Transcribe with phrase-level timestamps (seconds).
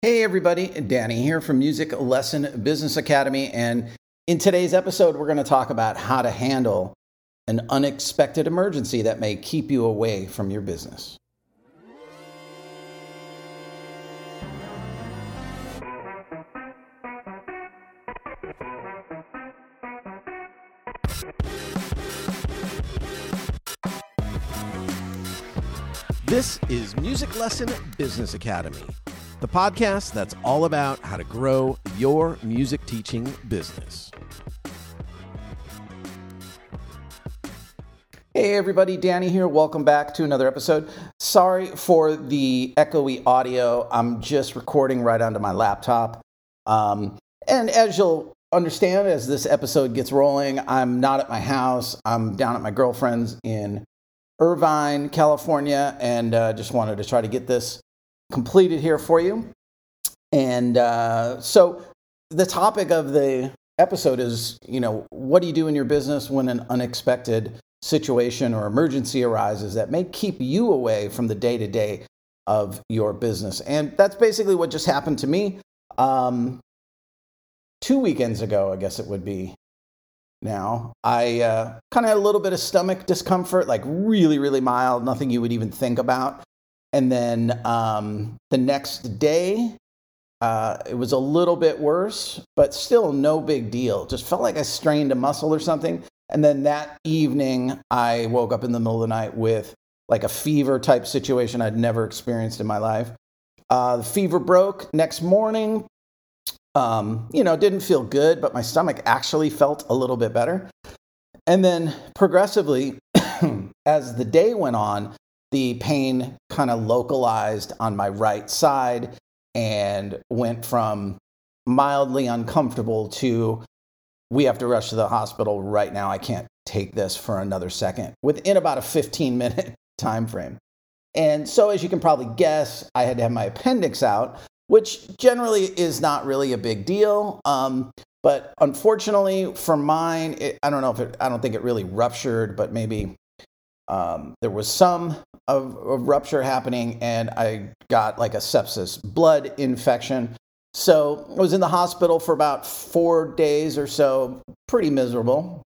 [0.00, 3.50] Hey, everybody, Danny here from Music Lesson Business Academy.
[3.50, 3.88] And
[4.28, 6.94] in today's episode, we're going to talk about how to handle
[7.48, 11.16] an unexpected emergency that may keep you away from your business.
[26.24, 28.84] This is Music Lesson Business Academy
[29.40, 34.10] the podcast that's all about how to grow your music teaching business.
[38.34, 39.48] Hey everybody, Danny here.
[39.48, 40.88] Welcome back to another episode.
[41.20, 43.88] Sorry for the echoey audio.
[43.90, 46.20] I'm just recording right onto my laptop.
[46.66, 47.16] Um,
[47.46, 52.00] and as you'll understand, as this episode gets rolling, I'm not at my house.
[52.04, 53.84] I'm down at my girlfriend's in
[54.40, 57.80] Irvine, California, and uh, just wanted to try to get this
[58.32, 59.50] completed here for you.
[60.32, 61.82] And uh, so
[62.30, 66.28] the topic of the episode is, you know, what do you do in your business
[66.28, 71.56] when an unexpected situation or emergency arises that may keep you away from the day
[71.56, 72.04] to day
[72.46, 73.60] of your business?
[73.62, 75.60] And that's basically what just happened to me.
[75.96, 76.60] Um,
[77.80, 79.54] two weekends ago, I guess it would be
[80.40, 84.60] now, I uh, kind of had a little bit of stomach discomfort, like really, really
[84.60, 86.44] mild, nothing you would even think about.
[86.92, 89.76] And then um, the next day,
[90.40, 94.06] uh, it was a little bit worse, but still no big deal.
[94.06, 96.02] Just felt like I strained a muscle or something.
[96.30, 99.74] And then that evening, I woke up in the middle of the night with
[100.08, 103.10] like a fever type situation I'd never experienced in my life.
[103.70, 105.86] Uh, the fever broke next morning.
[106.74, 110.70] Um, you know, didn't feel good, but my stomach actually felt a little bit better.
[111.46, 112.98] And then progressively,
[113.86, 115.14] as the day went on,
[115.52, 119.16] the pain kind of localized on my right side
[119.54, 121.18] and went from
[121.66, 123.62] mildly uncomfortable to
[124.30, 126.10] we have to rush to the hospital right now.
[126.10, 130.58] I can't take this for another second within about a 15 minute time frame.
[131.14, 135.16] And so, as you can probably guess, I had to have my appendix out, which
[135.16, 137.40] generally is not really a big deal.
[137.44, 137.90] Um,
[138.22, 141.84] but unfortunately, for mine, it, I don't know if it, I don't think it really
[141.84, 143.16] ruptured, but maybe
[143.88, 145.16] um, there was some
[145.46, 150.36] of, of rupture happening, and I got like a sepsis blood infection.
[150.74, 155.62] So I was in the hospital for about four days or so, pretty miserable.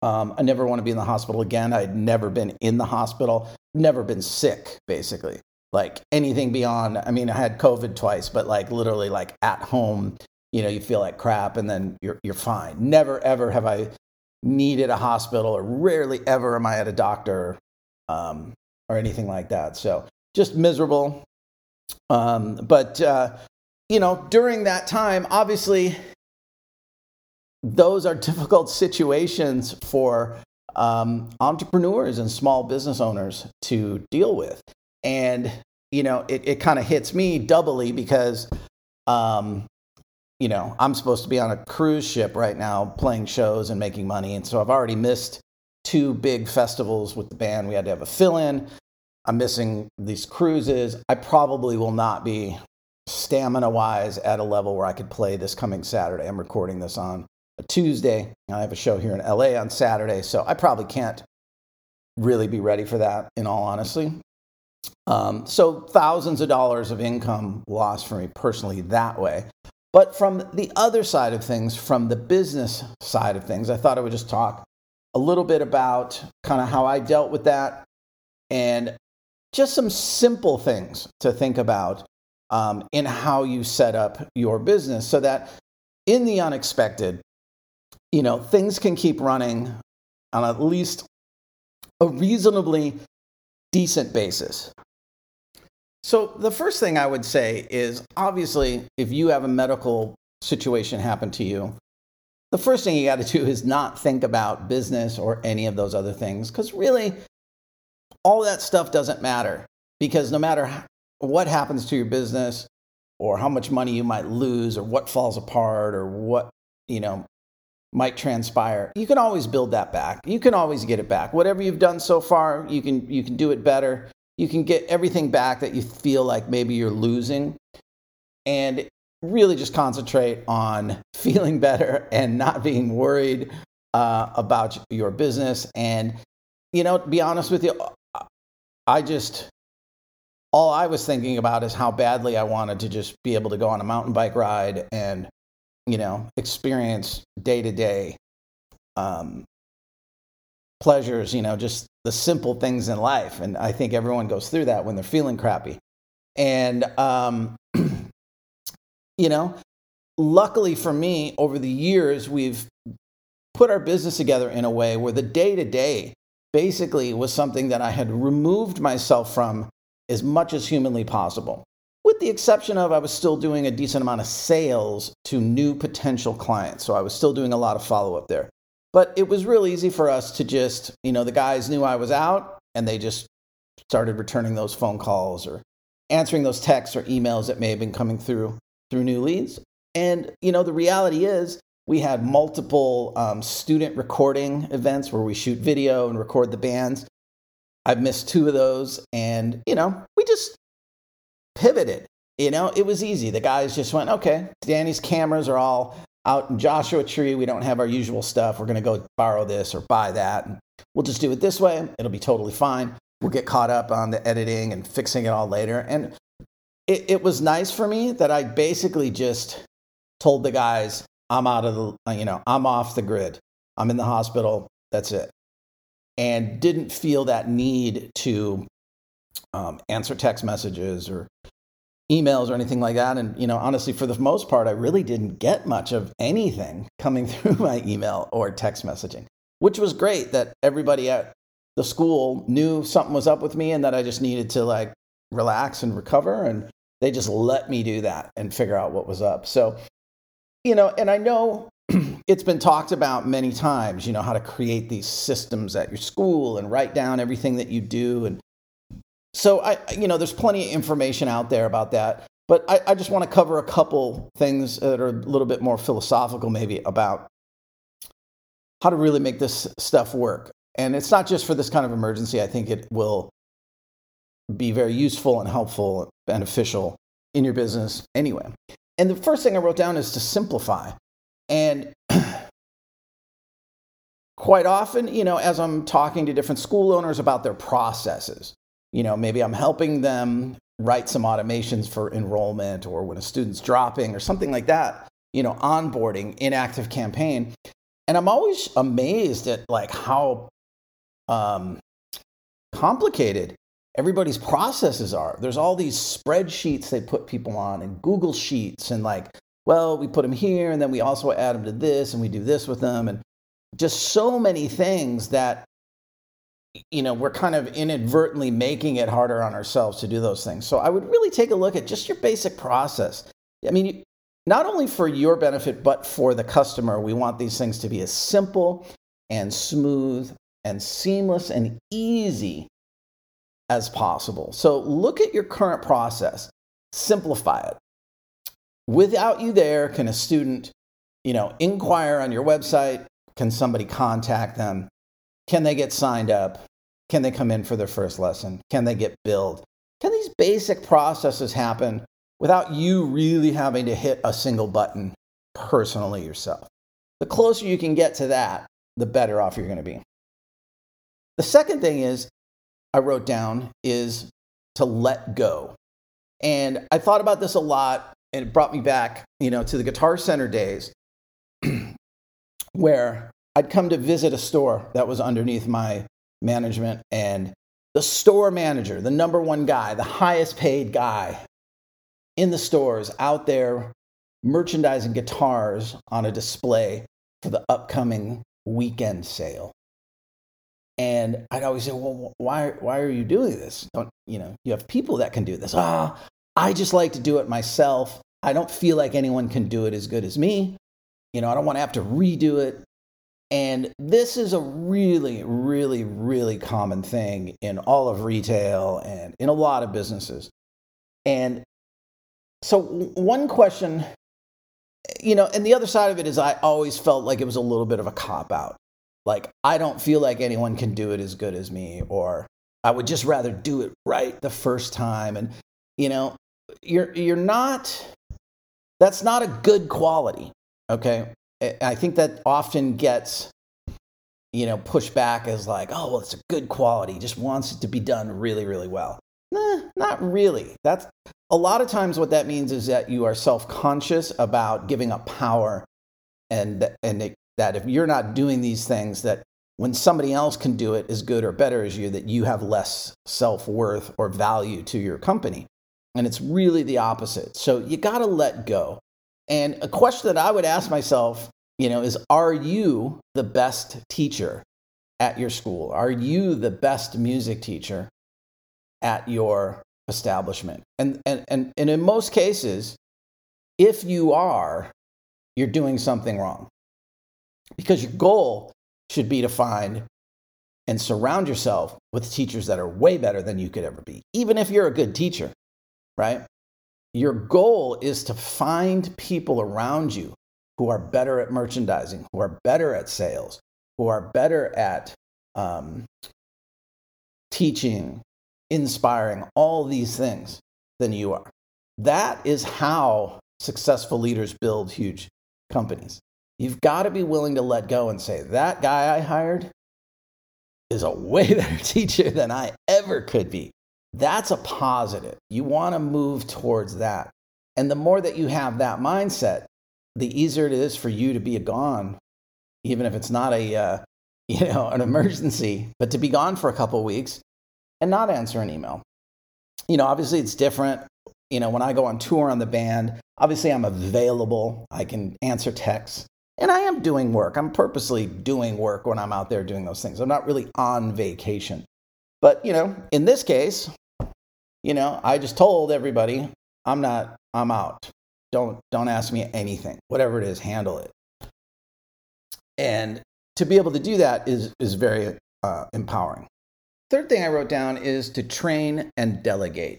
[0.00, 1.72] Um, I never want to be in the hospital again.
[1.72, 5.40] I'd never been in the hospital, never been sick, basically.
[5.72, 10.16] Like anything beyond, I mean, I had COVID twice, but like literally like at home,
[10.52, 12.76] you know, you feel like crap and then you're, you're fine.
[12.78, 13.88] Never, ever have I
[14.42, 17.58] needed a hospital, or rarely ever am I at a doctor
[18.08, 18.52] um,
[18.88, 19.76] or anything like that.
[19.76, 21.24] So just miserable.
[22.10, 23.36] Um, but, uh,
[23.88, 25.96] you know, during that time, obviously,
[27.62, 30.36] those are difficult situations for
[30.74, 34.62] um, entrepreneurs and small business owners to deal with.
[35.04, 35.50] And,
[35.90, 38.48] you know, it, it kind of hits me doubly because
[39.06, 39.66] um,
[40.42, 43.78] you know, I'm supposed to be on a cruise ship right now playing shows and
[43.78, 44.34] making money.
[44.34, 45.40] And so I've already missed
[45.84, 47.68] two big festivals with the band.
[47.68, 48.66] We had to have a fill in.
[49.24, 50.96] I'm missing these cruises.
[51.08, 52.58] I probably will not be
[53.06, 56.26] stamina wise at a level where I could play this coming Saturday.
[56.26, 57.24] I'm recording this on
[57.58, 58.32] a Tuesday.
[58.50, 60.22] I have a show here in LA on Saturday.
[60.22, 61.22] So I probably can't
[62.16, 64.12] really be ready for that, in all honesty.
[65.06, 69.44] Um, so thousands of dollars of income lost for me personally that way.
[69.92, 73.98] But from the other side of things, from the business side of things, I thought
[73.98, 74.64] I would just talk
[75.14, 77.84] a little bit about kind of how I dealt with that
[78.50, 78.96] and
[79.52, 82.04] just some simple things to think about
[82.50, 85.50] um, in how you set up your business so that
[86.06, 87.20] in the unexpected,
[88.12, 89.74] you know, things can keep running
[90.32, 91.04] on at least
[92.00, 92.94] a reasonably
[93.72, 94.72] decent basis.
[96.02, 100.98] So, the first thing I would say is obviously, if you have a medical situation
[100.98, 101.74] happen to you,
[102.50, 105.76] the first thing you got to do is not think about business or any of
[105.76, 107.12] those other things because really,
[108.24, 109.64] all that stuff doesn't matter
[110.00, 110.70] because no matter
[111.18, 112.66] what happens to your business
[113.18, 116.50] or how much money you might lose or what falls apart or what,
[116.88, 117.24] you know,
[117.92, 120.20] might transpire, you can always build that back.
[120.26, 121.32] You can always get it back.
[121.32, 124.84] Whatever you've done so far, you can you can do it better you can get
[124.84, 127.56] everything back that you feel like maybe you're losing
[128.46, 128.88] and
[129.22, 133.50] really just concentrate on feeling better and not being worried
[133.94, 135.70] uh, about your business.
[135.74, 136.14] And
[136.72, 137.78] you know to be honest with you
[138.86, 139.48] i just
[140.52, 143.56] all I was thinking about is how badly I wanted to just be able to
[143.56, 145.26] go on a mountain bike ride and,
[145.86, 148.16] you know, experience day to day
[150.82, 153.40] pleasures, you know, just the simple things in life.
[153.40, 155.78] And I think everyone goes through that when they're feeling crappy.
[156.34, 157.54] And, um,
[159.16, 159.54] you know,
[160.18, 162.66] luckily for me, over the years, we've
[163.54, 166.14] put our business together in a way where the day to day
[166.52, 169.70] basically was something that I had removed myself from
[170.08, 171.62] as much as humanly possible.
[172.04, 175.76] With the exception of, I was still doing a decent amount of sales to new
[175.76, 176.84] potential clients.
[176.84, 178.50] So I was still doing a lot of follow up there.
[178.92, 181.96] But it was real easy for us to just, you know, the guys knew I
[181.96, 183.26] was out and they just
[183.88, 185.62] started returning those phone calls or
[186.10, 188.58] answering those texts or emails that may have been coming through
[188.90, 189.58] through new leads.
[189.94, 195.34] And, you know, the reality is we had multiple um, student recording events where we
[195.34, 197.06] shoot video and record the bands.
[197.84, 199.04] I've missed two of those.
[199.12, 200.56] And, you know, we just
[201.54, 202.06] pivoted.
[202.38, 203.30] You know, it was easy.
[203.30, 205.96] The guys just went, okay, Danny's cameras are all
[206.26, 207.34] out in Joshua Tree.
[207.34, 208.58] We don't have our usual stuff.
[208.58, 210.46] We're going to go borrow this or buy that.
[210.46, 210.58] And
[210.94, 211.88] we'll just do it this way.
[211.98, 212.94] It'll be totally fine.
[213.20, 215.80] We'll get caught up on the editing and fixing it all later.
[215.88, 216.12] And
[216.86, 219.64] it, it was nice for me that I basically just
[220.20, 223.38] told the guys, I'm out of the, you know, I'm off the grid.
[223.76, 224.68] I'm in the hospital.
[224.90, 225.30] That's it.
[226.18, 228.66] And didn't feel that need to
[229.54, 231.26] um, answer text messages or
[232.10, 233.18] emails or anything like that.
[233.18, 236.88] And, you know, honestly, for the most part, I really didn't get much of anything
[236.98, 239.26] coming through my email or text messaging,
[239.58, 241.32] which was great that everybody at
[241.76, 244.92] the school knew something was up with me and that I just needed to like
[245.30, 246.44] relax and recover.
[246.44, 246.70] And
[247.00, 249.46] they just let me do that and figure out what was up.
[249.46, 249.76] So,
[250.64, 251.68] you know, and I know
[252.26, 255.96] it's been talked about many times, you know, how to create these systems at your
[255.96, 258.40] school and write down everything that you do and
[259.34, 262.94] so I, you know, there's plenty of information out there about that, but I, I
[262.94, 266.80] just want to cover a couple things that are a little bit more philosophical, maybe
[266.84, 267.28] about
[268.82, 270.50] how to really make this stuff work.
[270.74, 272.42] And it's not just for this kind of emergency.
[272.42, 273.30] I think it will
[274.54, 276.96] be very useful and helpful, and beneficial
[277.34, 278.52] in your business anyway.
[278.98, 280.92] And the first thing I wrote down is to simplify.
[281.48, 281.92] And
[284.36, 288.54] quite often, you know, as I'm talking to different school owners about their processes,
[288.92, 293.60] you know, maybe I'm helping them write some automations for enrollment or when a student's
[293.60, 297.52] dropping or something like that, you know, onboarding in ActiveCampaign.
[298.08, 300.48] And I'm always amazed at like how
[301.28, 301.78] um,
[302.74, 303.54] complicated
[303.96, 305.38] everybody's processes are.
[305.40, 309.28] There's all these spreadsheets they put people on and Google Sheets and like,
[309.66, 312.28] well, we put them here and then we also add them to this and we
[312.28, 313.20] do this with them and
[313.76, 315.64] just so many things that
[316.90, 320.66] you know, we're kind of inadvertently making it harder on ourselves to do those things.
[320.66, 323.30] So I would really take a look at just your basic process.
[323.66, 324.02] I mean,
[324.46, 328.00] not only for your benefit, but for the customer, we want these things to be
[328.00, 328.86] as simple
[329.30, 332.68] and smooth and seamless and easy
[333.68, 334.52] as possible.
[334.52, 336.50] So look at your current process,
[336.92, 337.76] simplify it.
[338.86, 340.72] Without you there, can a student,
[341.24, 343.06] you know, inquire on your website?
[343.36, 344.88] Can somebody contact them?
[345.52, 346.64] Can they get signed up?
[347.10, 348.62] Can they come in for their first lesson?
[348.70, 349.62] Can they get billed?
[350.00, 352.06] Can these basic processes happen
[352.40, 355.12] without you really having to hit a single button
[355.54, 356.66] personally yourself?
[357.20, 358.66] The closer you can get to that,
[358.96, 360.00] the better off you're going to be.
[361.36, 362.30] The second thing is,
[362.94, 364.30] I wrote down, is
[364.76, 365.74] to let go.
[366.42, 369.76] And I thought about this a lot, and it brought me back, you know, to
[369.76, 370.94] the Guitar Center days
[372.72, 376.06] where I'd come to visit a store that was underneath my
[376.40, 377.52] management, and
[377.94, 381.38] the store manager, the number one guy, the highest paid guy
[382.36, 383.92] in the stores out there
[384.42, 387.06] merchandising guitars on a display
[387.42, 389.72] for the upcoming weekend sale.
[390.98, 393.88] And I'd always say, well, why, why are you doing this?
[393.94, 395.74] Don't, you know, you have people that can do this.
[395.74, 396.18] Ah,
[396.56, 398.20] I just like to do it myself.
[398.42, 400.76] I don't feel like anyone can do it as good as me.
[401.32, 402.82] You know, I don't want to have to redo it.
[403.52, 409.50] And this is a really, really, really common thing in all of retail and in
[409.50, 410.48] a lot of businesses.
[411.26, 411.62] And
[412.62, 414.06] so, one question,
[415.22, 417.56] you know, and the other side of it is I always felt like it was
[417.56, 418.76] a little bit of a cop out.
[419.26, 422.46] Like, I don't feel like anyone can do it as good as me, or
[422.82, 425.36] I would just rather do it right the first time.
[425.36, 425.50] And,
[425.98, 426.36] you know,
[426.80, 428.14] you're, you're not,
[428.98, 430.50] that's not a good quality.
[430.88, 431.28] Okay.
[431.80, 433.50] I think that often gets,
[434.52, 437.80] you know, pushed back as like, oh, well, it's a good quality, just wants it
[437.82, 439.18] to be done really, really well.
[439.52, 440.74] Nah, not really.
[440.82, 441.06] That's
[441.50, 445.26] a lot of times what that means is that you are self-conscious about giving up
[445.26, 445.84] power
[446.50, 449.42] and and it, that if you're not doing these things that
[449.76, 452.62] when somebody else can do it as good or better as you that you have
[452.62, 455.66] less self-worth or value to your company.
[456.14, 457.56] And it's really the opposite.
[457.56, 458.98] So you got to let go.
[459.48, 463.98] And a question that I would ask myself, you know, is are you the best
[464.08, 464.62] teacher
[465.20, 465.90] at your school?
[465.92, 468.08] Are you the best music teacher
[469.00, 470.82] at your establishment?
[470.98, 472.96] And and and, and in most cases,
[473.78, 474.90] if you are,
[475.56, 476.68] you're doing something wrong.
[477.76, 478.72] Because your goal
[479.10, 480.04] should be to find
[480.86, 484.58] and surround yourself with teachers that are way better than you could ever be, even
[484.58, 485.50] if you're a good teacher
[486.16, 486.42] right?
[487.14, 490.34] Your goal is to find people around you
[490.82, 493.60] who are better at merchandising, who are better at sales,
[493.98, 495.14] who are better at
[495.54, 496.04] um,
[497.52, 498.20] teaching,
[498.68, 500.58] inspiring, all these things
[500.98, 501.48] than you are.
[501.98, 505.28] That is how successful leaders build huge
[505.70, 506.18] companies.
[506.58, 509.70] You've got to be willing to let go and say, that guy I hired
[510.90, 513.70] is a way better teacher than I ever could be.
[514.14, 515.38] That's a positive.
[515.48, 517.30] You want to move towards that.
[517.76, 519.66] And the more that you have that mindset,
[520.16, 522.18] the easier it is for you to be gone,
[522.84, 523.98] even if it's not a, uh,
[524.48, 527.40] you know, an emergency, but to be gone for a couple weeks
[528.00, 529.02] and not answer an email.
[529.88, 531.00] You know, obviously it's different.
[531.50, 534.86] You know, when I go on tour on the band, obviously I'm available.
[534.90, 536.26] I can answer texts.
[536.58, 537.56] And I am doing work.
[537.56, 540.20] I'm purposely doing work when I'm out there doing those things.
[540.20, 541.84] I'm not really on vacation.
[542.40, 543.90] But, you know, in this case,
[544.82, 546.48] you know, I just told everybody,
[546.84, 548.10] I'm not, I'm out.
[548.52, 549.98] Don't, don't ask me anything.
[550.08, 551.10] Whatever it is, handle it.
[552.78, 553.20] And
[553.56, 556.46] to be able to do that is, is very uh, empowering.
[557.10, 559.98] Third thing I wrote down is to train and delegate.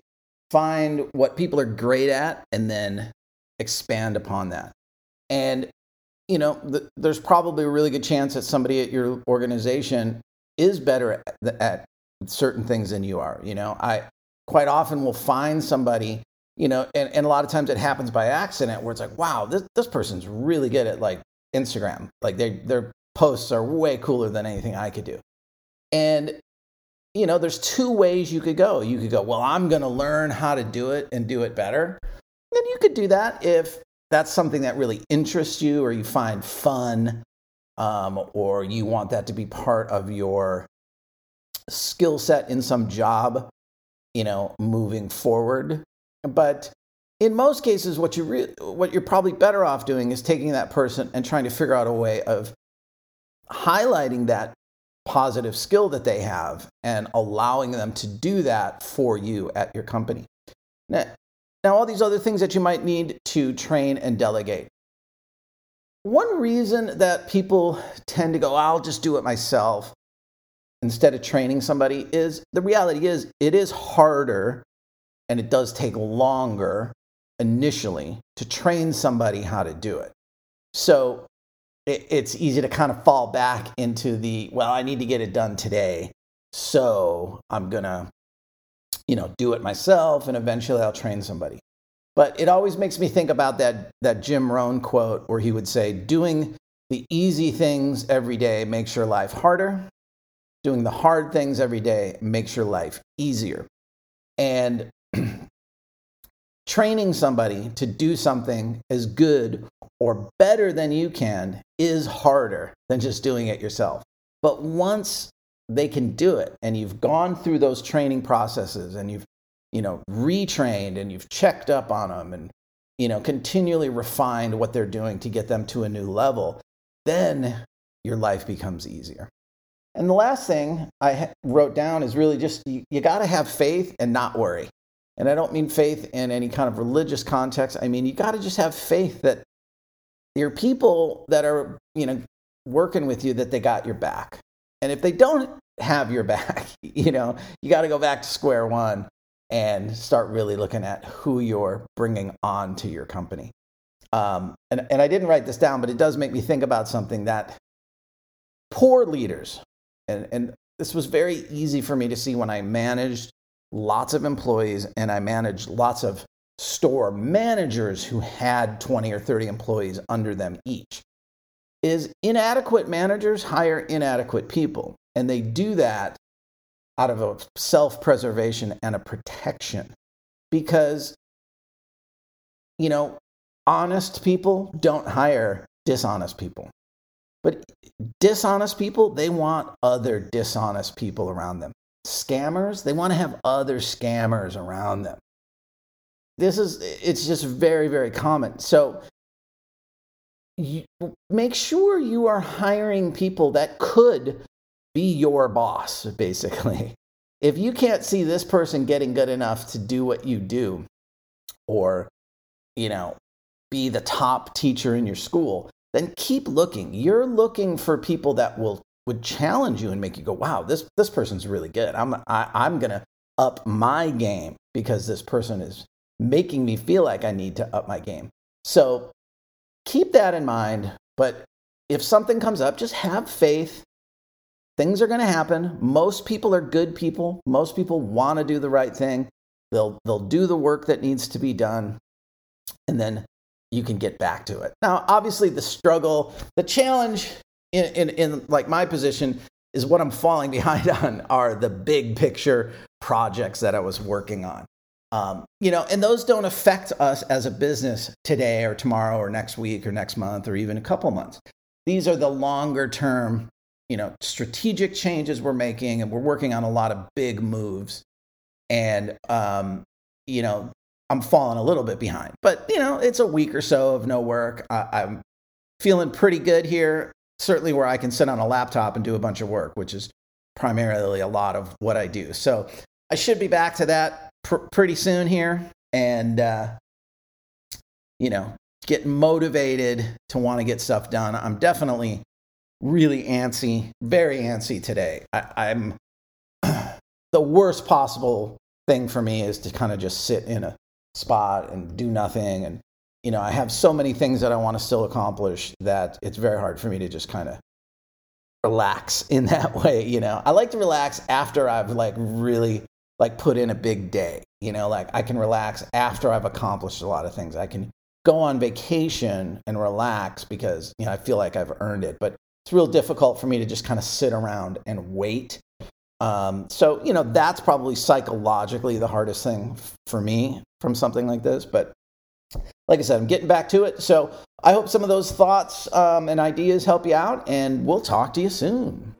[0.50, 3.12] Find what people are great at and then
[3.60, 4.72] expand upon that.
[5.30, 5.70] And,
[6.28, 10.22] you know, the, there's probably a really good chance that somebody at your organization
[10.58, 11.86] is better at, at
[12.28, 13.40] certain things than you are.
[13.44, 14.04] You know, I,
[14.48, 16.22] quite often we'll find somebody,
[16.58, 19.18] you know, and, and a lot of times it happens by accident where it's like,
[19.18, 21.22] wow, this, this person's really good at like
[21.56, 22.10] Instagram.
[22.22, 25.20] Like they, their posts are way cooler than anything I could do.
[25.92, 26.40] And,
[27.14, 28.82] you know, there's two ways you could go.
[28.82, 31.56] You could go, well, I'm going to learn how to do it and do it
[31.56, 32.00] better.
[32.52, 33.80] Then you could do that if
[34.12, 37.24] that's something that really interests you or you find fun
[37.78, 40.68] um, or you want that to be part of your
[41.70, 43.50] skill set in some job
[44.14, 45.84] you know, moving forward.
[46.24, 46.72] But
[47.20, 50.72] in most cases, what you re- what you're probably better off doing is taking that
[50.72, 52.54] person and trying to figure out a way of
[53.52, 54.54] highlighting that
[55.06, 59.84] positive skill that they have and allowing them to do that for you at your
[59.84, 60.26] company.
[60.90, 61.06] Now,
[61.64, 64.68] now all these other things that you might need to train and delegate.
[66.04, 69.94] One reason that people tend to go, I'll just do it myself,
[70.84, 74.64] instead of training somebody is the reality is it is harder
[75.30, 76.92] and it does take longer
[77.40, 80.12] initially to train somebody how to do it.
[80.74, 81.26] So
[81.86, 85.22] it, it's easy to kind of fall back into the, well, I need to get
[85.22, 86.12] it done today.
[86.52, 88.10] So I'm going to,
[89.08, 91.60] you know, do it myself and eventually I'll train somebody.
[92.16, 95.68] But it always makes me think about that, that Jim Rohn quote where he would
[95.68, 96.56] say, doing
[96.90, 99.90] the easy things every day makes your life harder
[100.64, 103.68] doing the hard things every day makes your life easier.
[104.38, 104.90] And
[106.74, 109.64] training somebody to do something as good
[110.00, 114.02] or better than you can is harder than just doing it yourself.
[114.42, 115.30] But once
[115.70, 119.24] they can do it and you've gone through those training processes and you've
[119.72, 122.50] you know retrained and you've checked up on them and
[122.98, 126.60] you know continually refined what they're doing to get them to a new level
[127.06, 127.64] then
[128.04, 129.30] your life becomes easier
[129.96, 133.48] and the last thing I wrote down is really just you, you got to have
[133.48, 134.70] faith and not worry.
[135.18, 137.78] And I don't mean faith in any kind of religious context.
[137.82, 139.44] I mean, you got to just have faith that
[140.36, 142.22] your people that are, you know,
[142.66, 144.40] working with you that they got your back.
[144.82, 148.28] And if they don't have your back, you know, you got to go back to
[148.28, 149.08] square one
[149.50, 153.52] and start really looking at who you're bringing on to your company.
[154.12, 156.88] Um, and, and I didn't write this down, but it does make me think about
[156.88, 157.56] something that
[158.72, 159.62] poor leaders
[160.08, 163.32] and, and this was very easy for me to see when I managed
[163.74, 166.24] lots of employees and I managed lots of
[166.60, 171.02] store managers who had 20 or 30 employees under them each
[171.82, 176.16] is inadequate managers hire inadequate people and they do that
[176.98, 179.94] out of a self preservation and a protection.
[180.52, 181.16] Because,
[182.78, 183.18] you know,
[183.66, 186.70] honest people don't hire dishonest people.
[187.44, 187.64] But
[188.20, 191.74] dishonest people, they want other dishonest people around them.
[192.06, 195.18] Scammers, they want to have other scammers around them.
[196.38, 198.60] This is, it's just very, very common.
[198.60, 199.02] So
[200.58, 200.84] you,
[201.30, 204.42] make sure you are hiring people that could
[204.94, 206.94] be your boss, basically.
[207.42, 210.86] If you can't see this person getting good enough to do what you do,
[211.68, 212.08] or,
[212.78, 213.18] you know,
[213.70, 216.94] be the top teacher in your school, then keep looking.
[216.94, 220.86] You're looking for people that will would challenge you and make you go, "Wow, this
[220.98, 221.96] this person's really good.
[221.96, 223.04] I'm I'm gonna
[223.38, 225.86] up my game because this person is
[226.20, 228.30] making me feel like I need to up my game."
[228.64, 229.12] So
[229.86, 230.94] keep that in mind.
[231.18, 231.44] But
[231.90, 233.84] if something comes up, just have faith.
[234.78, 235.78] Things are to happen.
[235.80, 237.42] Most people are good people.
[237.46, 239.28] Most people want to do the right thing.
[239.72, 241.98] They'll they'll do the work that needs to be done,
[242.88, 243.26] and then
[243.72, 244.74] you can get back to it.
[244.82, 247.32] Now, obviously, the struggle, the challenge
[247.74, 249.42] in, in, in like my position
[249.74, 254.46] is what I'm falling behind on are the big picture projects that I was working
[254.46, 254.66] on.
[255.12, 259.30] Um, you know, and those don't affect us as a business today or tomorrow or
[259.30, 261.40] next week or next month or even a couple months.
[261.86, 263.50] These are the longer term,
[263.90, 268.02] you know, strategic changes we're making, and we're working on a lot of big moves.
[268.70, 269.84] And, um,
[270.26, 270.72] you know,
[271.12, 274.08] I'm falling a little bit behind, but you know, it's a week or so of
[274.08, 274.66] no work.
[274.72, 275.22] I, I'm
[275.80, 277.12] feeling pretty good here.
[277.44, 279.94] Certainly, where I can sit on a laptop and do a bunch of work, which
[279.94, 280.10] is
[280.56, 282.32] primarily a lot of what I do.
[282.32, 282.70] So
[283.12, 286.70] I should be back to that pr- pretty soon here, and uh,
[288.20, 288.54] you know,
[288.86, 291.36] get motivated to want to get stuff done.
[291.36, 292.22] I'm definitely
[292.82, 295.26] really antsy, very antsy today.
[295.34, 295.96] I, I'm
[296.62, 298.58] the worst possible
[298.88, 300.76] thing for me is to kind of just sit in a
[301.14, 302.66] spot and do nothing.
[302.66, 302.80] And,
[303.24, 306.38] you know, I have so many things that I want to still accomplish that it's
[306.38, 307.60] very hard for me to just kind of
[308.64, 310.06] relax in that way.
[310.08, 312.84] You know, I like to relax after I've like really
[313.20, 314.44] like put in a big day.
[314.62, 317.56] You know, like I can relax after I've accomplished a lot of things.
[317.56, 317.92] I can
[318.26, 322.18] go on vacation and relax because, you know, I feel like I've earned it.
[322.20, 325.60] But it's real difficult for me to just kind of sit around and wait
[326.24, 329.76] um, so, you know, that's probably psychologically the hardest thing
[330.08, 331.66] for me from something like this.
[331.66, 331.92] But
[332.88, 334.02] like I said, I'm getting back to it.
[334.02, 334.32] So
[334.64, 338.34] I hope some of those thoughts um, and ideas help you out, and we'll talk
[338.34, 339.16] to you soon.